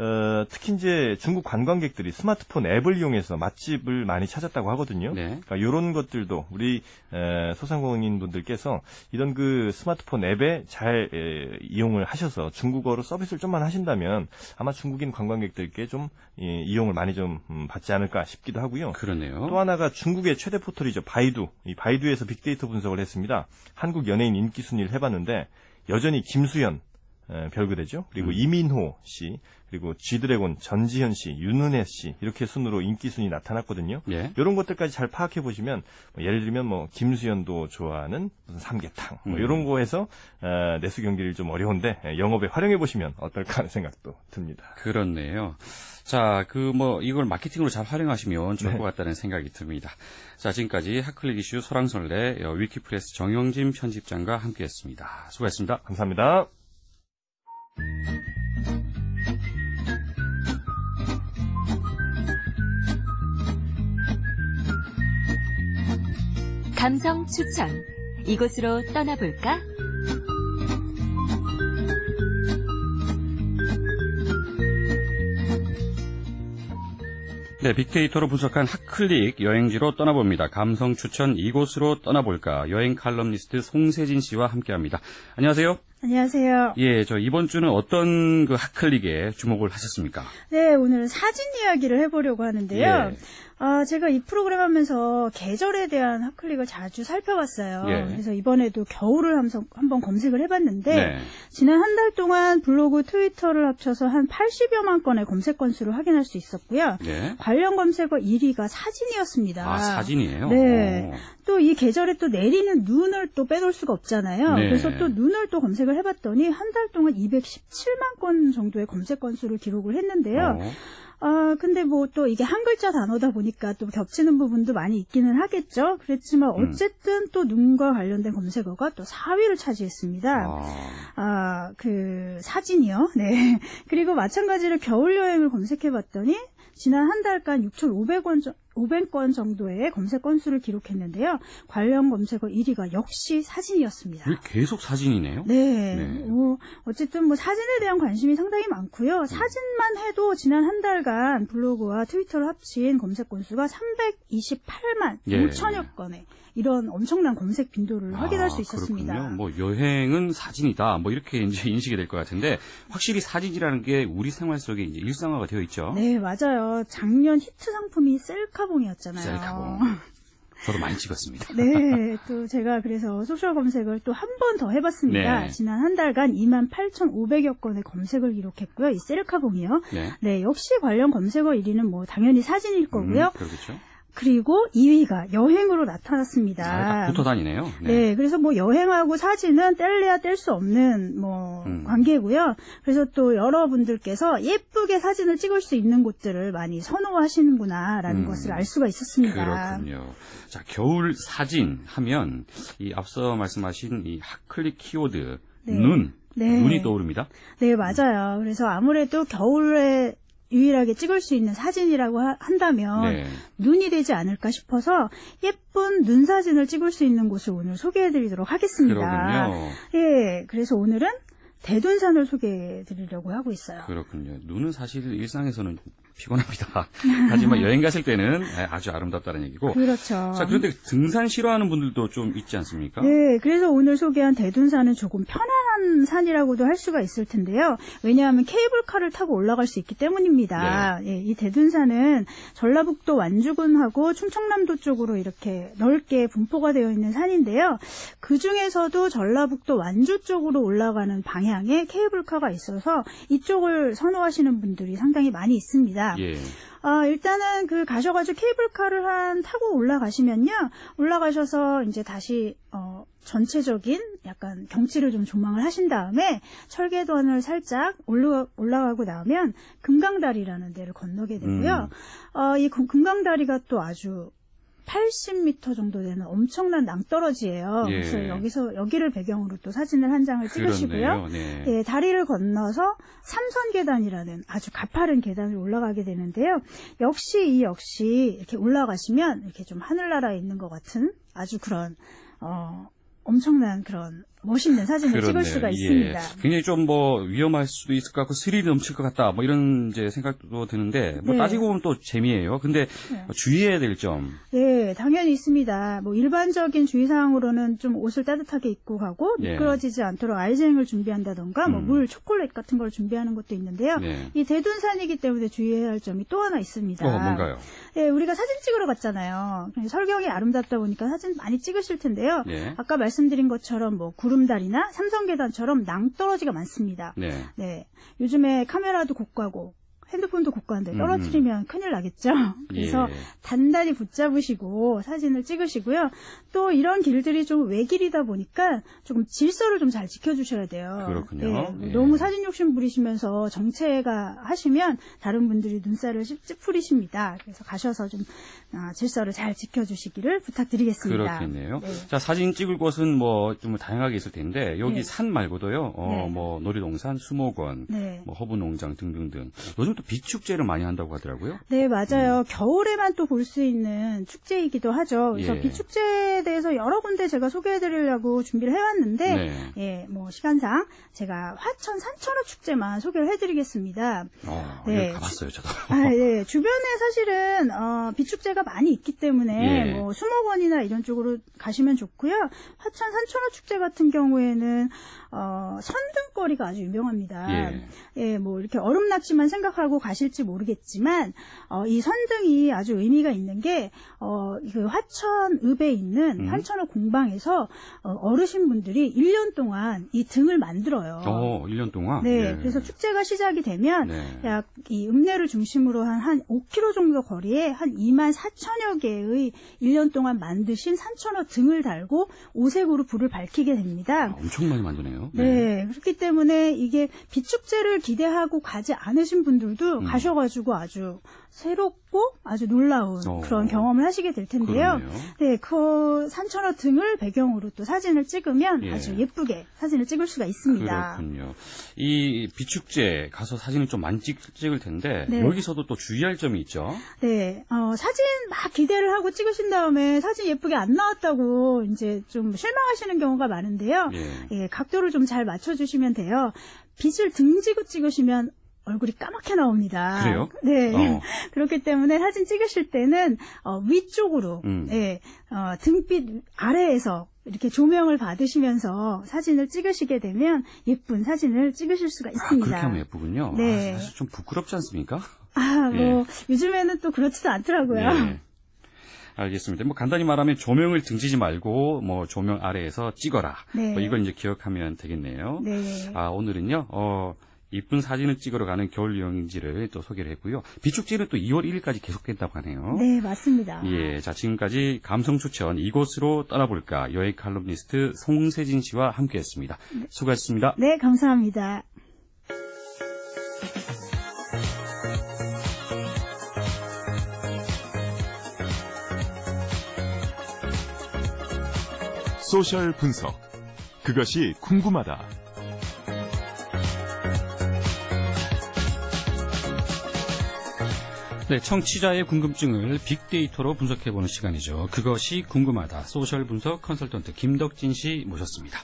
[0.00, 5.12] 어, 특히 이제 중국 관광객들이 스마트폰 앱을 이용해서 맛집을 많이 찾았다고 하거든요.
[5.12, 5.26] 네.
[5.26, 8.80] 그러니까 이런 것들도 우리 에, 소상공인 분들께서
[9.12, 15.86] 이런 그 스마트폰 앱에 잘 에, 이용을 하셔서 중국어로 서비스를 좀만 하신다면 아마 중국인 관광객들께
[15.86, 16.08] 좀
[16.40, 18.92] 예, 이용을 많이 좀 음, 받지 않을까 싶기도 하고요.
[18.92, 19.48] 그러네요.
[19.50, 21.02] 또 하나가 중국의 최대 포털이죠.
[21.02, 21.48] 바이두.
[21.66, 23.46] 이 바이두에서 빅데이터 분석을 했습니다.
[23.74, 25.46] 한국 연예인 인기 순위를 해봤는데
[25.90, 26.80] 여전히 김수현
[27.30, 28.06] 에, 별그대죠.
[28.10, 28.32] 그리고 음.
[28.34, 29.38] 이민호 씨,
[29.70, 34.02] 그리고 G드래곤 전지현 씨, 윤은혜 씨 이렇게 순으로 인기 순위 나타났거든요.
[34.10, 34.32] 예.
[34.36, 35.82] 이런 것들까지 잘 파악해 보시면
[36.14, 39.38] 뭐 예를 들면 뭐 김수현도 좋아하는 무슨 삼계탕 뭐 음.
[39.38, 40.08] 이런 거에서
[40.40, 44.74] 어, 내수 경기를 좀 어려운데 에, 영업에 활용해 보시면 어떨까 하는 생각도 듭니다.
[44.76, 45.54] 그렇네요.
[46.02, 48.78] 자, 그 뭐 이걸 마케팅으로 잘 활용하시면 좋을 네.
[48.78, 49.90] 것 같다는 생각이 듭니다.
[50.38, 55.28] 자, 지금까지 핫클릭 이슈 소랑설레 어, 위키프레스 정영진 편집장과 함께했습니다.
[55.30, 55.78] 수고했습니다.
[55.84, 56.48] 감사합니다.
[66.80, 67.84] 감성 추천.
[68.24, 69.60] 이곳으로 떠나볼까?
[77.62, 80.48] 네, 빅데이터로 분석한 핫클릭 여행지로 떠나봅니다.
[80.48, 82.70] 감성 추천 이곳으로 떠나볼까?
[82.70, 85.00] 여행 칼럼니스트 송세진 씨와 함께합니다.
[85.36, 85.76] 안녕하세요.
[86.02, 86.74] 안녕하세요.
[86.78, 90.22] 예, 저 이번 주는 어떤 그 핫클릭에 주목을 하셨습니까?
[90.48, 93.10] 네, 오늘은 사진 이야기를 해보려고 하는데요.
[93.12, 93.16] 예.
[93.62, 97.84] 아, 제가 이 프로그램 하면서 계절에 대한 핫클릭을 자주 살펴봤어요.
[97.88, 98.06] 예.
[98.10, 101.18] 그래서 이번에도 겨울을 함성- 한번 검색을 해봤는데, 네.
[101.50, 106.96] 지난 한 달 동안 블로그, 트위터를 합쳐서 한 80여만 건의 검색 건수를 확인할 수 있었고요.
[107.04, 107.34] 네.
[107.38, 109.70] 관련 검색어 1위가 사진이었습니다.
[109.70, 110.48] 아, 사진이에요?
[110.48, 111.10] 네.
[111.12, 111.16] 오.
[111.44, 114.54] 또이 계절에 또 내리는 눈을 또 빼놓을 수가 없잖아요.
[114.54, 114.68] 네.
[114.70, 119.96] 그래서 또 눈을 또 검색을 해봤더니 한 달 동안 217만 건 정도의 검색 건수를 기록을
[119.96, 120.58] 했는데요.
[120.62, 120.70] 어.
[121.20, 125.98] 아, 근데 뭐 또 이게 한 글자 단어다 보니까 또 겹치는 부분도 많이 있기는 하겠죠.
[126.00, 126.68] 그렇지만 음.
[126.70, 130.46] 어쨌든 또 눈과 관련된 검색어가 또 4위를 차지했습니다.
[130.46, 133.10] 아, 아, 그 사진이요.
[133.16, 133.58] 네.
[133.88, 136.36] 그리고 마찬가지로 겨울 여행을 검색해 봤더니
[136.74, 141.38] 지난 한 달간 6,500원 500건 정도의 검색 건수를 기록했는데요.
[141.68, 144.40] 관련 검색어 1위가 역시 사진이었습니다.
[144.44, 145.44] 계속 사진이네요?
[145.46, 145.96] 네.
[145.96, 146.24] 네.
[146.28, 149.26] 어, 어쨌든 뭐 사진에 대한 관심이 상당히 많고요.
[149.26, 155.46] 사진만 해도 지난 한 달간 블로그와 트위터를 합친 검색 건수가 328만 예.
[155.48, 156.24] 5천여 건의
[156.56, 159.12] 이런 엄청난 검색 빈도를 확인할 아, 수 있었습니다.
[159.12, 159.36] 그렇군요.
[159.36, 160.98] 뭐 여행은 사진이다.
[160.98, 162.58] 뭐 이렇게 이제 인식이 될 것 같은데
[162.88, 165.92] 확실히 사진이라는 게 우리 생활 속에 이제 일상화가 되어 있죠.
[165.94, 166.82] 네, 맞아요.
[166.88, 169.22] 작년 히트 상품이 셀카 봉이었잖아요.
[169.24, 169.78] 셀카봉.
[170.64, 171.46] 저도 많이 찍었습니다.
[171.56, 175.40] 네, 또 제가 그래서 social 검색을 또 한 번 더 해봤습니다.
[175.40, 175.50] 네.
[175.50, 178.90] 지난 한 달간 28,500여 건의 검색을 기록했고요.
[178.90, 179.82] 이 셀카봉이요.
[179.92, 180.10] 네.
[180.20, 183.26] 네, 역시 관련 검색어 1위는 뭐 당연히 사진일 거고요.
[183.26, 183.78] 음, 그렇겠죠.
[184.20, 186.62] 그리고 2위가 여행으로 나타났습니다.
[186.62, 187.72] 아, 딱 붙어 다니네요.
[187.82, 188.14] 네.
[188.14, 191.84] 그래서 뭐 여행하고 사진은 뗄래야 뗄 수 없는 뭐 음.
[191.84, 192.54] 관계고요.
[192.82, 198.26] 그래서 또 여러분들께서 예쁘게 사진을 찍을 수 있는 곳들을 많이 선호하시는구나라는 음.
[198.26, 199.42] 것을 알 수가 있었습니다.
[199.42, 200.12] 그렇군요.
[200.48, 202.44] 자, 겨울 사진 하면
[202.78, 205.72] 이 앞서 말씀하신 이 핫클릭 키워드 네.
[205.72, 206.60] 눈, 네.
[206.60, 207.28] 눈이 떠오릅니다.
[207.60, 208.38] 네, 맞아요.
[208.38, 210.14] 그래서 아무래도 겨울에
[210.52, 213.26] 유일하게 찍을 수 있는 사진이라고 하- 한다면 네.
[213.58, 215.10] 눈이 되지 않을까 싶어서
[215.44, 218.94] 예쁜 눈 사진을 찍을 수 있는 곳을 오늘 소개해드리도록 하겠습니다.
[218.94, 219.68] 그러군요.
[219.94, 221.08] 예, 그래서 오늘은
[221.62, 223.82] 대둔산을 소개해 드리려고 하고 있어요.
[223.86, 224.38] 그렇군요.
[224.46, 225.78] 눈은 사실 일상에서는
[226.16, 226.86] 피곤합니다.
[227.30, 229.72] 하지만 여행 갔을 때는 아주 아름답다는 얘기고.
[229.72, 230.34] 그렇죠.
[230.36, 233.00] 자, 그런데 등산 싫어하는 분들도 좀 있지 않습니까?
[233.00, 237.78] 네, 그래서 오늘 소개한 대둔산은 조금 편안한 산이라고도 할 수가 있을 텐데요.
[238.02, 241.00] 왜냐하면 케이블카를 타고 올라갈 수 있기 때문입니다.
[241.04, 247.78] 예, 이 대둔산은 전라북도 완주군하고 충청남도 쪽으로 이렇게 넓게 분포가 되어 있는 산인데요.
[248.20, 255.54] 그 중에서도 전라북도 완주 쪽으로 올라가는 방향 에 케이블카가 있어서 이쪽을 선호하시는 분들이 상당히 많이
[255.56, 256.16] 있습니다.
[256.20, 256.34] 예.
[256.82, 260.50] 아, 일단은 그 가셔가지고 케이블카를 한 타고 올라가시면요.
[260.96, 269.04] 올라가셔서 이제 다시, 어, 전체적인 약간 경치를 좀 조망을 하신 다음에 철계단을 살짝 올라, 올라가고
[269.04, 269.52] 나면
[269.82, 271.90] 금강다리라는 데를 건너게 되고요.
[272.32, 274.30] 어, 이 금- 금강다리가 또 아주
[274.90, 277.84] 80m 정도 되는 엄청난 낭떠러지예요.
[277.88, 277.92] 예.
[277.92, 281.28] 그래서 여기서 여기를 배경으로 또 사진을 한 장을 찍으시고요.
[281.28, 281.64] 네.
[281.66, 286.60] 예, 다리를 건너서 삼선 계단이라는 아주 가파른 계단을 올라가게 되는데요.
[287.00, 291.94] 역시 이 역시 이렇게 올라가시면 이렇게 좀 하늘나라에 있는 것 같은 아주 그런
[292.40, 292.88] 어
[293.22, 295.44] 엄청난 그런 멋있는 사진을 찍을 그렇네요.
[295.52, 295.72] 수가 예.
[295.72, 296.20] 있습니다.
[296.42, 299.32] 굉장히 좀 뭐 위험할 수도 있을 것 같고 스릴이 넘칠 것 같다.
[299.32, 301.38] 뭐 이런 이제 생각도 드는데 뭐 네.
[301.38, 302.58] 따지고 보면 또 재미예요.
[302.58, 303.26] 근데 네.
[303.34, 304.30] 주의해야 될 점.
[304.50, 306.00] 네, 당연히 있습니다.
[306.02, 309.52] 뭐 일반적인 주의 사항으로는 좀 옷을 따뜻하게 입고 가고 예.
[309.52, 311.86] 미끄러지지 않도록 아이쟁을 준비한다던가 뭐 음.
[311.86, 313.98] 물, 초콜릿 같은 걸 준비하는 것도 있는데요.
[313.98, 314.30] 네.
[314.32, 317.06] 이 대둔산이기 때문에 주의해야 할 점이 또 하나 있습니다.
[317.06, 317.58] 어, 뭔가요?
[317.96, 319.72] 예, 우리가 사진 찍으러 갔잖아요.
[319.86, 322.42] 설경이 아름답다 보니까 사진 많이 찍으실 텐데요.
[322.48, 322.72] 예.
[322.76, 327.14] 아까 말씀드린 것처럼 뭐 구름 다리나 삼성계단처럼 낭떠러지가 많습니다.
[327.16, 327.30] 네.
[327.56, 327.86] 네.
[328.20, 329.74] 요즘에 카메라도 고가고
[330.12, 330.98] 핸드폰도 고가인데 음.
[330.98, 332.30] 떨어뜨리면 큰일 나겠죠.
[332.68, 333.14] 그래서 예.
[333.42, 336.10] 단단히 붙잡으시고 사진을 찍으시고요.
[336.52, 341.02] 또 이런 길들이 좀 외길이다 보니까 조금 질서를 좀 잘 지켜주셔야 돼요.
[341.08, 341.72] 그렇군요.
[341.78, 341.92] 네, 예.
[341.92, 347.36] 너무 사진 욕심 부리시면서 정체가 하시면 다른 분들이 눈살을 찌푸리십니다.
[347.42, 348.20] 그래서 가셔서 좀
[348.72, 351.24] 아, 질서를 잘 지켜주시기를 부탁드리겠습니다.
[351.24, 351.80] 그렇겠네요.
[351.80, 351.88] 네.
[352.08, 355.02] 자, 사진 찍을 곳은 뭐 좀 다양하게 있을 텐데 여기 네.
[355.02, 355.92] 산 말고도요.
[355.96, 356.28] 어, 네.
[356.30, 358.20] 뭐 놀이동산, 수목원, 네.
[358.24, 359.50] 뭐 허브농장 등등등.
[359.78, 361.58] 요즘 또 비축제를 많이 한다고 하더라고요.
[361.68, 362.44] 네, 맞아요.
[362.48, 365.32] 겨울에만 또 볼 수 있는 축제이기도 하죠.
[365.34, 365.60] 그래서 예.
[365.60, 369.72] 비축제에 대해서 여러 군데 제가 소개해드리려고 준비를 해왔는데, 네.
[369.78, 374.24] 예, 뭐 시간상 제가 화천 산천어 축제만 소개를 해드리겠습니다.
[374.46, 375.12] 어, 네.
[375.12, 375.68] 가봤어요, 저도.
[375.88, 376.44] 아, 예.
[376.44, 379.92] 주변에 사실은 어, 비축제가 많이 있기 때문에 예.
[379.94, 382.34] 뭐 수목원이나 이런 쪽으로 가시면 좋고요.
[382.78, 384.88] 화천 산천어 축제 같은 경우에는
[385.32, 387.46] 어, 선등거리가 아주 유명합니다.
[387.52, 387.86] 예.
[388.16, 391.32] 예, 뭐 이렇게 얼음 낚시만 생각하고 가실지 모르겠지만
[391.68, 396.48] 어, 이 선등이 아주 의미가 있는 게 어, 그 화천읍에 있는 음.
[396.48, 397.68] 한천어 공방에서
[398.02, 401.22] 어, 어르신분들이 1년 동안 이 등을 만들어요.
[401.26, 402.22] 어, 1년 동안.
[402.22, 402.56] 네, 예.
[402.56, 404.40] 그래서 축제가 시작이 되면 네.
[404.44, 410.96] 약이 읍내를 중심으로 한, 한 5km 정도 거리에 한 2만 4천여 개의 1년 동안 만드신
[410.96, 414.26] 산천어 등을 달고 오색으로 불을 밝히게 됩니다.
[414.26, 415.30] 아, 엄청 많이 만드네요.
[415.32, 415.86] 네.
[415.90, 420.04] 그렇기 때문에 이게 비축제를 기대하고 가지 않으신 분들도 음.
[420.04, 423.40] 가셔가지고 아주 새롭고 아주 놀라운 어.
[423.40, 424.98] 그런 경험을 하시게 될 텐데요.
[424.98, 425.10] 그러네요.
[425.40, 428.92] 네, 그 산천어 등을 배경으로 또 사진을 찍으면 예.
[428.92, 431.16] 아주 예쁘게 사진을 찍을 수가 있습니다.
[431.16, 431.54] 그렇군요.
[431.96, 435.40] 이 비축제 가서 사진을 좀 많이 찍, 찍을 텐데 네.
[435.40, 436.94] 여기서도 또 주의할 점이 있죠.
[437.20, 443.18] 네, 어, 사진 막 기대를 하고 찍으신 다음에 사진 예쁘게 안 나왔다고 이제 좀 실망하시는
[443.18, 444.10] 경우가 많은데요.
[444.12, 444.30] 예.
[444.52, 446.52] 예, 각도를 좀 잘 맞춰주시면 돼요.
[446.98, 448.50] 빛을 등지고 찍으시면
[448.90, 450.20] 얼굴이 까맣게 나옵니다.
[450.22, 450.48] 그래요?
[450.62, 450.94] 네.
[450.94, 451.20] 어.
[451.52, 454.88] 그렇기 때문에 사진 찍으실 때는 어, 위쪽으로, 음.
[454.90, 462.32] 예, 어, 등빛 아래에서 이렇게 조명을 받으시면서 사진을 찍으시게 되면 예쁜 사진을 찍으실 수가 아,
[462.32, 462.66] 있습니다.
[462.66, 463.54] 그렇게 하면 예쁘군요.
[463.56, 463.94] 네.
[463.94, 465.20] 아, 사실 좀 부끄럽지 않습니까?
[465.54, 466.24] 아, 뭐 예.
[466.48, 468.12] 요즘에는 또 그렇지도 않더라고요.
[468.12, 468.40] 네.
[469.36, 469.84] 알겠습니다.
[469.84, 473.56] 뭐 간단히 말하면 조명을 등지지 말고 뭐 조명 아래에서 찍어라.
[473.72, 473.92] 네.
[473.92, 475.60] 뭐 이걸 이제 기억하면 되겠네요.
[475.62, 476.10] 네.
[476.14, 476.86] 아 오늘은요.
[476.90, 477.34] 어
[477.70, 480.62] 이쁜 사진을 찍으러 가는 겨울 여행지를 또 소개를 했고요.
[480.82, 482.96] 비축제는 또 2월 1일까지 계속된다고 하네요.
[482.98, 483.82] 네, 맞습니다.
[483.86, 489.78] 예, 자 지금까지 감성 추천 이곳으로 떠나볼까 여행 칼럼니스트 송세진 씨와 함께했습니다.
[490.10, 490.74] 수고하셨습니다.
[490.78, 491.84] 네, 감사합니다.
[502.50, 503.40] social 분석.
[504.02, 505.20] 그것이 궁금하다.
[511.50, 514.86] 네, 청취자의 궁금증을 빅데이터로 분석해보는 시간이죠.
[514.92, 516.04] 그것이 궁금하다.
[516.04, 518.78] social 분석 컨설턴트 김덕진 씨 모셨습니다.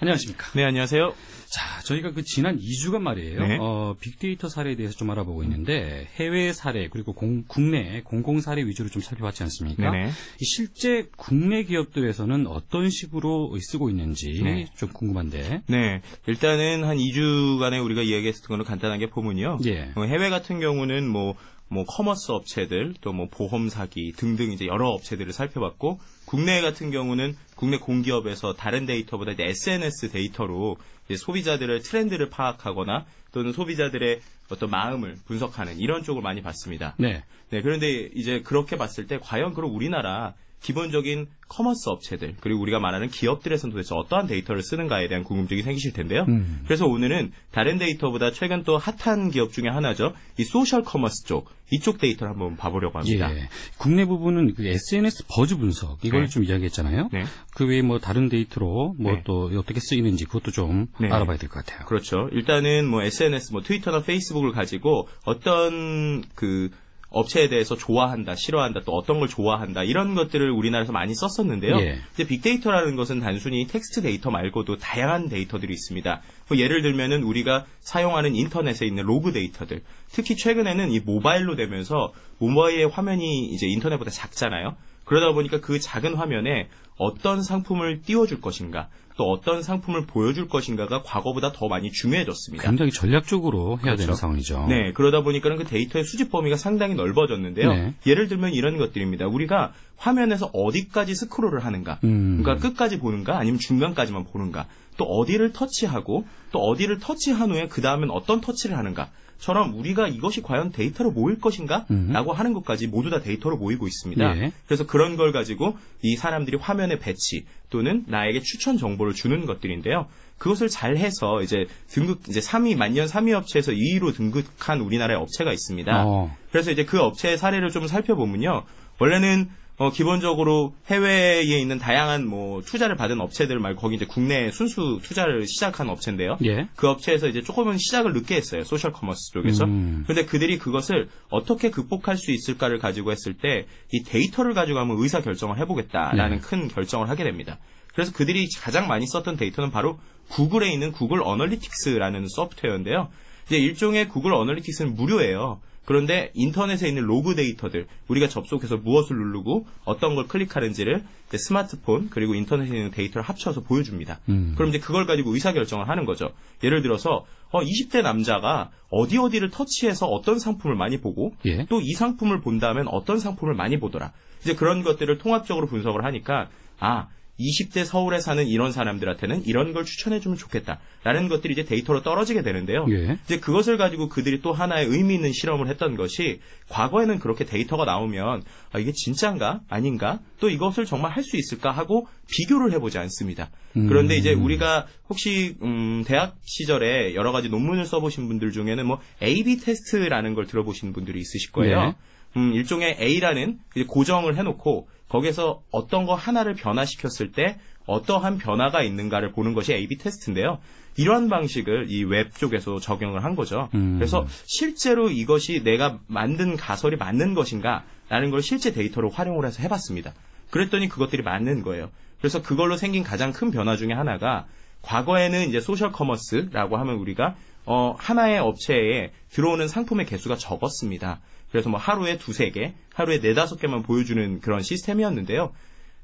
[0.00, 0.46] 안녕하십니까?
[0.54, 1.14] 네, 안녕하세요.
[1.46, 3.40] 자, 저희가 그 지난 2주간 말이에요.
[3.40, 3.56] 네.
[3.58, 8.90] 어, 빅데이터 사례에 대해서 좀 알아보고 있는데 해외 사례 그리고 공- 국내 공공 사례 위주로
[8.90, 9.90] 좀 살펴봤지 않습니까?
[9.90, 10.10] 네네.
[10.40, 14.66] 이 실제 국내 기업들에서는 어떤 식으로 쓰고 있는지 네.
[14.76, 15.62] 좀 궁금한데.
[15.68, 19.58] 네, 일단은 한 2주간에 우리가 이야기했던 거를 간단하게 보면요.
[19.64, 19.90] 예.
[19.96, 21.34] 어, 해외 같은 경우는 뭐,
[21.70, 27.36] 뭐, commerce 업체들, 또 뭐, 보험 사기 등등 이제 여러 업체들을 살펴봤고, 국내 같은 경우는
[27.54, 35.16] 국내 공기업에서 다른 데이터보다 이제 SNS 데이터로 이제 소비자들의 트렌드를 파악하거나 또는 소비자들의 어떤 마음을
[35.26, 36.94] 분석하는 이런 쪽을 많이 봤습니다.
[36.98, 37.22] 네.
[37.50, 43.08] 네, 그런데 이제 그렇게 봤을 때 과연 그럼 우리나라 기본적인 commerce 업체들 그리고 우리가 말하는
[43.08, 46.26] 기업들에서는 도대체 어떠한 데이터를 쓰는가에 대한 궁금증이 생기실 텐데요.
[46.28, 46.60] 음.
[46.66, 50.12] 그래서 오늘은 다른 데이터보다 최근 또 핫한 기업 중에 하나죠.
[50.38, 53.34] 이 social commerce 쪽 이쪽 데이터를 한번 봐보려고 합니다.
[53.34, 53.48] 예.
[53.78, 56.28] 국내 부분은 그 SNS buzz 분석 이걸 네.
[56.28, 57.08] 좀 이야기했잖아요.
[57.10, 57.24] 네.
[57.54, 59.22] 그 외에 뭐 다른 데이터로 뭐 네.
[59.24, 61.08] 또 어떻게 쓰이는지 그것도 좀 네.
[61.08, 61.86] 알아봐야 될 것 같아요.
[61.86, 62.28] 그렇죠.
[62.32, 66.68] 일단은 뭐 SNS, 뭐 트위터나 페이스북을 가지고 어떤 그
[67.10, 71.76] 업체에 대해서 좋아한다, 싫어한다, 또 어떤 걸 좋아한다 이런 것들을 우리나라에서 많이 썼었는데요.
[71.80, 71.98] 예.
[72.14, 76.22] 이제 빅데이터라는 것은 단순히 텍스트 데이터 말고도 다양한 데이터들이 있습니다.
[76.48, 82.88] 뭐 예를 들면은 우리가 사용하는 인터넷에 있는 로그 데이터들, 특히 최근에는 이 모바일로 되면서 모바일의
[82.88, 84.76] 화면이 이제 인터넷보다 작잖아요.
[85.04, 88.88] 그러다 보니까 그 작은 화면에 어떤 상품을 띄워줄 것인가,
[89.20, 92.64] 또 어떤 상품을 보여줄 것인가가 과거보다 더 많이 중요해졌습니다.
[92.64, 94.14] 굉장히 전략적으로 해야 되는 그렇죠.
[94.14, 94.64] 상황이죠.
[94.66, 97.68] 네, 그러다 보니까는 그 데이터의 수집 범위가 상당히 넓어졌는데요.
[97.70, 97.94] 네.
[98.06, 99.26] 예를 들면 이런 것들입니다.
[99.26, 102.42] 우리가 화면에서 어디까지 스크롤을 하는가, 음.
[102.42, 108.08] 그러니까 끝까지 보는가, 아니면 중간까지만 보는가, 또 어디를 터치하고, 또 어디를 터치한 후에 그 다음엔
[108.08, 109.10] 어떤 터치를 하는가.
[109.40, 111.86] 처럼 우리가 이것이 과연 데이터로 모일 것인가?
[111.90, 112.10] 음.
[112.12, 114.36] 라고 하는 것까지 모두 다 데이터로 모이고 있습니다.
[114.36, 114.52] 예.
[114.66, 120.06] 그래서 그런 걸 가지고 이 사람들이 화면에 배치 또는 나에게 추천 정보를 주는 것들인데요.
[120.36, 126.04] 그것을 잘 해서 이제 등급, 이제 3위, 만년 3위 업체에서 2위로 등극한 우리나라의 업체가 있습니다.
[126.06, 126.36] 어.
[126.50, 128.64] 그래서 이제 그 업체의 사례를 좀 살펴보면요.
[128.98, 135.00] 원래는 어, 기본적으로 해외에 있는 다양한 뭐 투자를 받은 업체들 말고 거기 이제 국내 순수
[135.02, 136.36] 투자를 시작한 업체인데요.
[136.44, 136.68] 예.
[136.76, 138.62] 그 업체에서 이제 조금은 시작을 늦게 했어요.
[138.62, 139.64] 소셜 커머스 쪽에서.
[139.64, 140.04] 음.
[140.06, 145.20] 그런데 그들이 그것을 어떻게 극복할 수 있을까를 가지고 했을 때 이 데이터를 가지고 한번 의사
[145.20, 146.42] 결정을 해보겠다라는 네.
[146.42, 147.58] 큰 결정을 하게 됩니다.
[147.92, 153.08] 그래서 그들이 가장 많이 썼던 데이터는 바로 구글에 있는 Google Analytics라는 소프트웨어인데요.
[153.46, 155.60] 이제 일종의 Google Analytics는 무료예요.
[155.90, 162.76] 그런데 인터넷에 있는 로그 데이터들, 우리가 접속해서 무엇을 누르고 어떤 걸 클릭하는지를 스마트폰 그리고 인터넷에
[162.76, 164.20] 있는 데이터를 합쳐서 보여줍니다.
[164.28, 164.54] 음.
[164.54, 166.30] 그럼 이제 그걸 가지고 의사결정을 하는 거죠.
[166.62, 171.64] 예를 들어서 어, 20대 남자가 어디 어디를 터치해서 어떤 상품을 많이 보고 예.
[171.64, 174.12] 또이 상품을 본다면 어떤 상품을 많이 보더라.
[174.42, 177.08] 이제 그런 것들을 통합적으로 분석을 하니까 아
[177.40, 182.86] 20대 서울에 사는 이런 사람들한테는 이런 걸 추천해주면 좋겠다라는 것들이 이제 데이터로 떨어지게 되는데요.
[182.90, 183.18] 예.
[183.24, 188.42] 이제 그것을 가지고 그들이 또 하나의 의미 있는 실험을 했던 것이 과거에는 그렇게 데이터가 나오면
[188.72, 193.50] 아, 이게 진짜인가 아닌가 또 이것을 정말 할 수 있을까 하고 비교를 해보지 않습니다.
[193.72, 199.58] 그런데 이제 우리가 혹시 음, 대학 시절에 여러 가지 논문을 써보신 분들 중에는 뭐 A/B
[199.58, 201.80] 테스트라는 걸 들어보신 분들이 있으실 거예요.
[201.80, 201.94] 네.
[202.36, 209.52] 음, 일종의 A라는 고정을 해놓고 거기서 어떤 거 하나를 변화시켰을 때 어떠한 변화가 있는가를 보는
[209.52, 210.58] 것이 A/B 테스트인데요.
[210.96, 213.68] 이러한 방식을 이 웹 쪽에서 적용을 한 거죠.
[213.74, 213.96] 음.
[213.98, 220.14] 그래서 실제로 이것이 내가 만든 가설이 맞는 것인가라는 걸 실제 데이터로 활용을 해서 해봤습니다.
[220.50, 221.90] 그랬더니 그것들이 맞는 거예요.
[222.18, 224.46] 그래서 그걸로 생긴 가장 큰 변화 중에 하나가
[224.82, 227.34] 과거에는 이제 소셜 커머스라고 하면 우리가
[227.66, 231.20] 어, 하나의 업체에 들어오는 상품의 개수가 적었습니다.
[231.50, 235.52] 그래서 뭐 하루에 두세 개, 하루에 네다섯 개만 보여주는 그런 시스템이었는데요.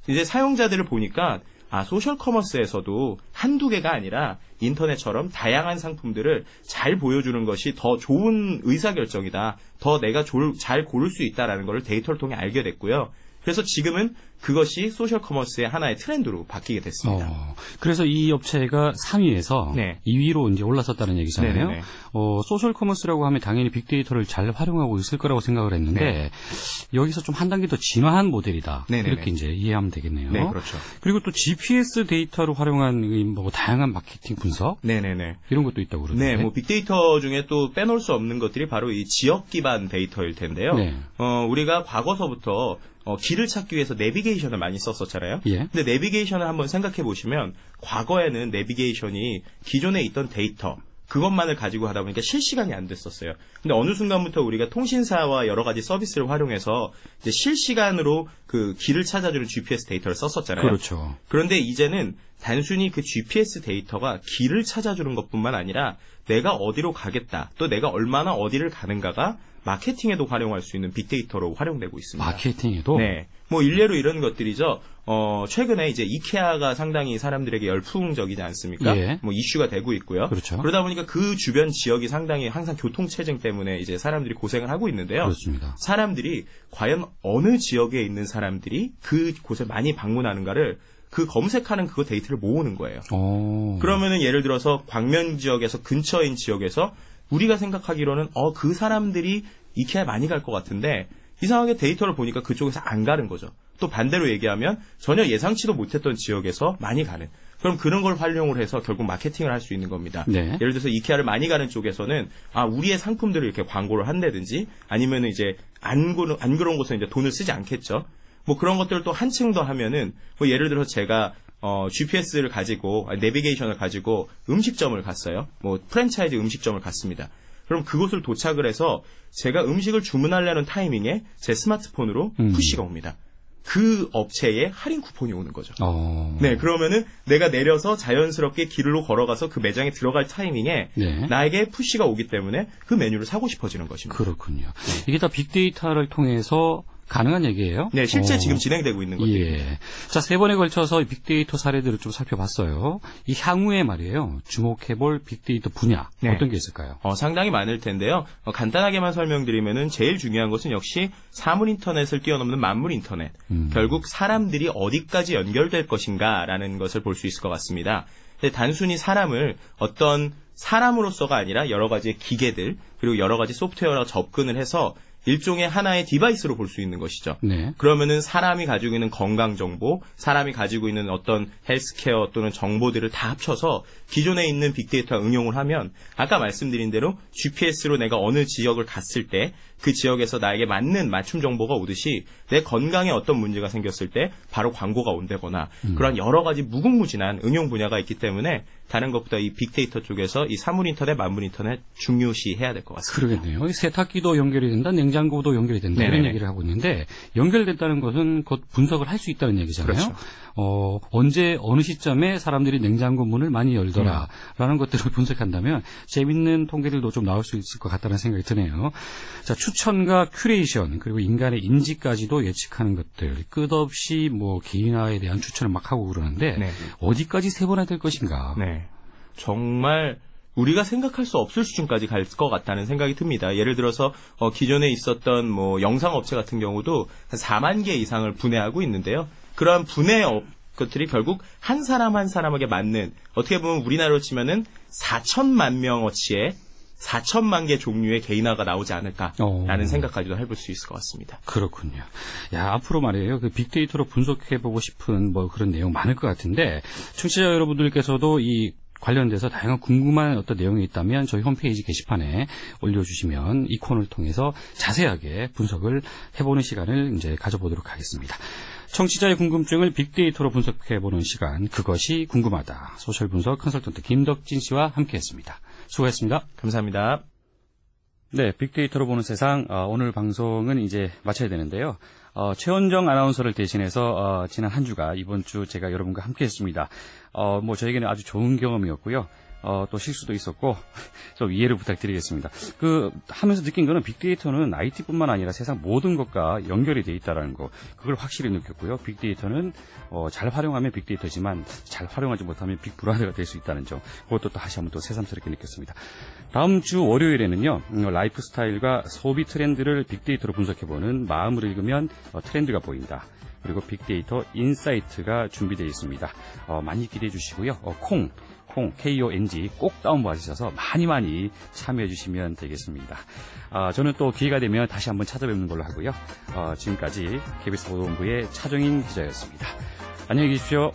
[0.08, 7.74] 이제 사용자들을 보니까 아, 소셜 커머스에서도 한두 개가 아니라 인터넷처럼 다양한 상품들을 잘 보여주는 것이
[7.74, 9.58] 더 좋은 의사결정이다.
[9.80, 13.10] 더 내가 졸- 잘 고를 수 있다라는 것을 데이터를 통해 알게 됐고요.
[13.46, 17.28] 그래서 지금은 그것이 소셜 커머스의 하나의 트렌드로 바뀌게 됐습니다.
[17.30, 19.98] 어, 그래서 이 업체가 3위에서 네.
[20.04, 21.54] 2위로 이제 올라섰다는 얘기잖아요.
[21.54, 21.80] 네네네.
[22.12, 26.30] 어, 소셜 커머스라고 하면 당연히 빅데이터를 잘 활용하고 있을 거라고 생각을 했는데 네.
[26.92, 28.86] 여기서 좀 한 단계 더 진화한 모델이다.
[28.88, 29.08] 네네네.
[29.10, 30.32] 이렇게 이제 이해하면 되겠네요.
[30.32, 30.76] 네, 그렇죠.
[31.00, 35.36] 그리고 또 GPS 데이터를 활용한 이뭐 다양한 마케팅 분석 네네네.
[35.50, 36.36] 이런 것도 있다고 그러는데.
[36.36, 40.72] 네, 뭐 빅데이터 중에 또 빼놓을 수 없는 것들이 바로 이 지역 기반 데이터일 텐데요.
[40.74, 40.94] 네.
[41.18, 45.40] 어, 우리가 과거서부터 어, 길을 찾기 위해서 내비게이션을 많이 썼었잖아요.
[45.46, 45.58] 예.
[45.72, 50.76] 근데 내비게이션을 한번 생각해 보시면 과거에는 내비게이션이 기존에 있던 데이터
[51.08, 53.34] 그것만을 가지고 하다 보니까 실시간이 안 됐었어요.
[53.62, 59.86] 근데 어느 순간부터 우리가 통신사와 여러 가지 서비스를 활용해서 이제 실시간으로 그 길을 찾아주는 GPS
[59.86, 60.64] 데이터를 썼었잖아요.
[60.64, 61.16] 그렇죠.
[61.28, 67.88] 그런데 이제는 단순히 그 GPS 데이터가 길을 찾아주는 것뿐만 아니라 내가 어디로 가겠다, 또 내가
[67.88, 72.24] 얼마나 어디를 가는가가 마케팅에도 활용할 수 있는 빅데이터로 활용되고 있습니다.
[72.24, 73.26] 마케팅에도 네.
[73.48, 74.80] 뭐 일례로 이런 것들이죠.
[75.06, 78.96] 어, 최근에 이제 이케아가 상당히 사람들에게 열풍적이지 않습니까?
[78.96, 79.18] 예.
[79.22, 80.28] 뭐 이슈가 되고 있고요.
[80.28, 80.60] 그렇죠.
[80.62, 85.24] 러다 보니까 그 주변 지역이 상당히 항상 교통 체증 때문에 이제 사람들이 고생을 하고 있는데요.
[85.24, 85.76] 그렇습니다.
[85.78, 90.78] 사람들이 과연 어느 지역에 있는 사람들이 그 곳을 많이 방문하는가를
[91.10, 93.00] 그 검색하는 그 데이터를 모으는 거예요.
[93.12, 93.78] 오.
[93.80, 96.94] 그러면은 예를 들어서 광명 지역에서 근처인 지역에서
[97.30, 101.08] 우리가 생각하기로는 어 그 사람들이 이케아 많이 갈 것 같은데
[101.42, 103.50] 이상하게 데이터를 보니까 그쪽에서 안 가는 거죠.
[103.78, 107.28] 또 반대로 얘기하면 전혀 예상치도 못했던 지역에서 많이 가는.
[107.60, 110.24] 그럼 그런 걸 활용을 해서 결국 마케팅을 할 수 있는 겁니다.
[110.28, 110.56] 네.
[110.60, 116.16] 예를 들어서 이케아를 많이 가는 쪽에서는 아 우리의 상품들을 이렇게 광고를 한다든지 아니면 이제 안,
[116.40, 118.06] 안 그런 곳은 이제 돈을 쓰지 않겠죠.
[118.46, 121.34] 뭐 그런 것들을 또 한층 더 하면은 뭐 예를 들어서 제가
[121.66, 125.48] 어, GPS를 가지고 아니, 내비게이션을 가지고 음식점을 갔어요.
[125.60, 127.28] 뭐 프랜차이즈 음식점을 갔습니다.
[127.66, 129.02] 그럼 그곳을 도착을 해서
[129.32, 132.52] 제가 음식을 주문하려는 타이밍에 제 스마트폰으로 음.
[132.52, 133.16] 푸시가 옵니다.
[133.64, 135.74] 그 업체에 할인 쿠폰이 오는 거죠.
[135.80, 136.38] 어.
[136.40, 141.26] 네, 그러면은 내가 내려서 자연스럽게 길로 걸어가서 그 매장에 들어갈 타이밍에 네.
[141.26, 144.16] 나에게 푸시가 오기 때문에 그 메뉴를 사고 싶어지는 것입니다.
[144.16, 144.68] 그렇군요.
[145.08, 147.90] 이게 다 빅데이터를 통해서 가능한 얘기예요?
[147.92, 148.38] 네, 실제 어.
[148.38, 149.32] 지금 진행되고 있는 거죠.
[149.32, 149.78] 예.
[150.08, 153.00] 자, 세 번에 걸쳐서 이 빅데이터 사례들을 좀 살펴봤어요.
[153.26, 154.40] 이 향후에 말이에요.
[154.46, 156.10] 주목해볼 빅데이터 분야.
[156.20, 156.30] 네.
[156.30, 156.98] 어떤 게 있을까요?
[157.02, 158.24] 어, 상당히 많을 텐데요.
[158.44, 163.30] 어, 간단하게만 설명드리면은 제일 중요한 것은 역시 사물 인터넷을 뛰어넘는 만물 인터넷.
[163.50, 163.70] 음.
[163.72, 168.04] 결국 사람들이 어디까지 연결될 것인가라는 것을 볼 수 있을 것 같습니다.
[168.40, 174.94] 근데 단순히 사람을 어떤 사람으로서가 아니라 여러 가지 기계들 그리고 여러 가지 소프트웨어와 접근을 해서
[175.26, 177.36] 일종의 하나의 디바이스로 볼 수 있는 것이죠.
[177.42, 177.72] 네.
[177.78, 183.84] 그러면은 사람이 가지고 있는 건강 정보, 사람이 가지고 있는 어떤 헬스케어 또는 정보들을 다 합쳐서
[184.10, 190.38] 기존에 있는 빅데이터 응용을 하면 아까 말씀드린 대로 GPS로 내가 어느 지역을 갔을 때그 지역에서
[190.38, 196.16] 나에게 맞는 맞춤 정보가 오듯이 내 건강에 어떤 문제가 생겼을 때 바로 광고가 온다거나 그런
[196.16, 201.14] 여러 가지 무궁무진한 응용 분야가 있기 때문에 다른 것보다 이 빅데이터 쪽에서 이 사물 인터넷,
[201.14, 203.36] 만물 인터넷 중요시해야 될 것 같습니다.
[203.42, 203.66] 그러겠네요.
[203.68, 206.28] 이 세탁기도 연결이 된다, 냉장고도 연결이 된다, 이런 네네네.
[206.28, 209.92] 얘기를 하고 있는데, 연결됐다는 것은 곧 분석을 할 수 있다는 얘기잖아요.
[209.94, 210.14] 그렇죠.
[210.56, 217.24] 어, 언제, 어느 시점에 사람들이 냉장고 문을 많이 열더라, 라는 것들을 분석한다면, 재밌는 통계들도 좀
[217.24, 218.92] 나올 수 있을 것 같다는 생각이 드네요.
[219.42, 226.06] 자, 추천과 큐레이션, 그리고 인간의 인지까지도 예측하는 것들, 끝없이 뭐, 개인화에 대한 추천을 막 하고
[226.06, 226.70] 그러는데, 네.
[227.00, 228.54] 어디까지 세분화될 것인가.
[228.56, 228.86] 네.
[229.34, 230.18] 정말
[230.54, 233.56] 우리가 생각할 수 없을 수준까지 갈 것 같다는 생각이 듭니다.
[233.56, 238.82] 예를 들어서 어, 기존에 있었던 뭐 영상 업체 같은 경우도 한 4만 개 이상을 분해하고
[238.82, 239.28] 있는데요.
[239.54, 240.44] 그러한 분해 업
[240.76, 244.64] 것들이 결국 한 사람 한 사람에게 맞는 어떻게 보면 우리나라로 치면은
[245.02, 246.54] 4천만 명어치의
[246.98, 249.86] 4천만 개 종류의 개인화가 나오지 않을까라는 어.
[249.86, 251.38] 생각까지도 해볼 수 있을 것 같습니다.
[251.44, 252.02] 그렇군요.
[252.54, 253.40] 야, 앞으로 말이에요.
[253.40, 256.82] 그 빅데이터로 분석해보고 싶은 뭐 그런 내용 많을 것 같은데,
[257.14, 262.46] 청취자 여러분들께서도 이 관련돼서 다양한 궁금한 어떤 내용이 있다면 저희 홈페이지 게시판에
[262.80, 266.00] 올려주시면 이 코너를 통해서 자세하게 분석을
[266.40, 268.36] 해보는 시간을 이제 가져보도록 하겠습니다.
[268.88, 272.94] 청취자의 궁금증을 빅데이터로 분석해보는 시간, 그것이 궁금하다.
[272.96, 275.60] 소셜 분석 컨설턴트 김덕진 씨와 함께했습니다.
[275.88, 276.46] 수고했습니다.
[276.56, 277.22] 감사합니다.
[278.32, 281.96] 네, 빅데이터로 보는 세상 어, 오늘 방송은 이제 마쳐야 되는데요.
[282.34, 286.88] 어, 최원정 아나운서를 대신해서 어, 지난 한 주가 이번 주 제가 여러분과 함께했습니다.
[287.32, 289.26] 어, 뭐 저에게는 아주 좋은 경험이었고요.
[289.66, 290.76] 어, 또 실수도 있었고
[291.34, 292.50] 좀 이해를 부탁드리겠습니다.
[292.78, 298.14] 그 하면서 느낀 거는 빅데이터는 IT뿐만 아니라 세상 모든 것과 연결이 돼 있다라는 거 그걸
[298.14, 298.98] 확실히 느꼈고요.
[298.98, 299.72] 빅데이터는
[300.10, 304.80] 어, 잘 활용하면 빅데이터지만 잘 활용하지 못하면 빅브라더가 될 수 있다는 점 그것도 또 다시
[304.80, 305.94] 한번 또 새삼스럽게 느꼈습니다.
[306.52, 313.24] 다음 주 월요일에는요 음, 라이프 스타일과 소비 트렌드를 빅데이터로 분석해보는 마음을 읽으면 어, 트렌드가 보인다.
[313.62, 316.28] 그리고 빅데이터 인사이트가 준비되어 있습니다.
[316.68, 317.78] 어, 많이 기대해 주시고요.
[317.82, 318.30] 어, 콩,
[318.76, 323.16] 콩, K-O-N-G 꼭 다운 받으셔서 많이 많이 참여해 주시면 되겠습니다.
[323.70, 326.10] 아, 저는 또 기회가 되면 다시 한번 찾아뵙는 걸로 하고요.
[326.54, 329.66] 어, 지금까지 KBS 보도본부의 차정인 기자였습니다.
[330.28, 330.92] 안녕히 계십시오.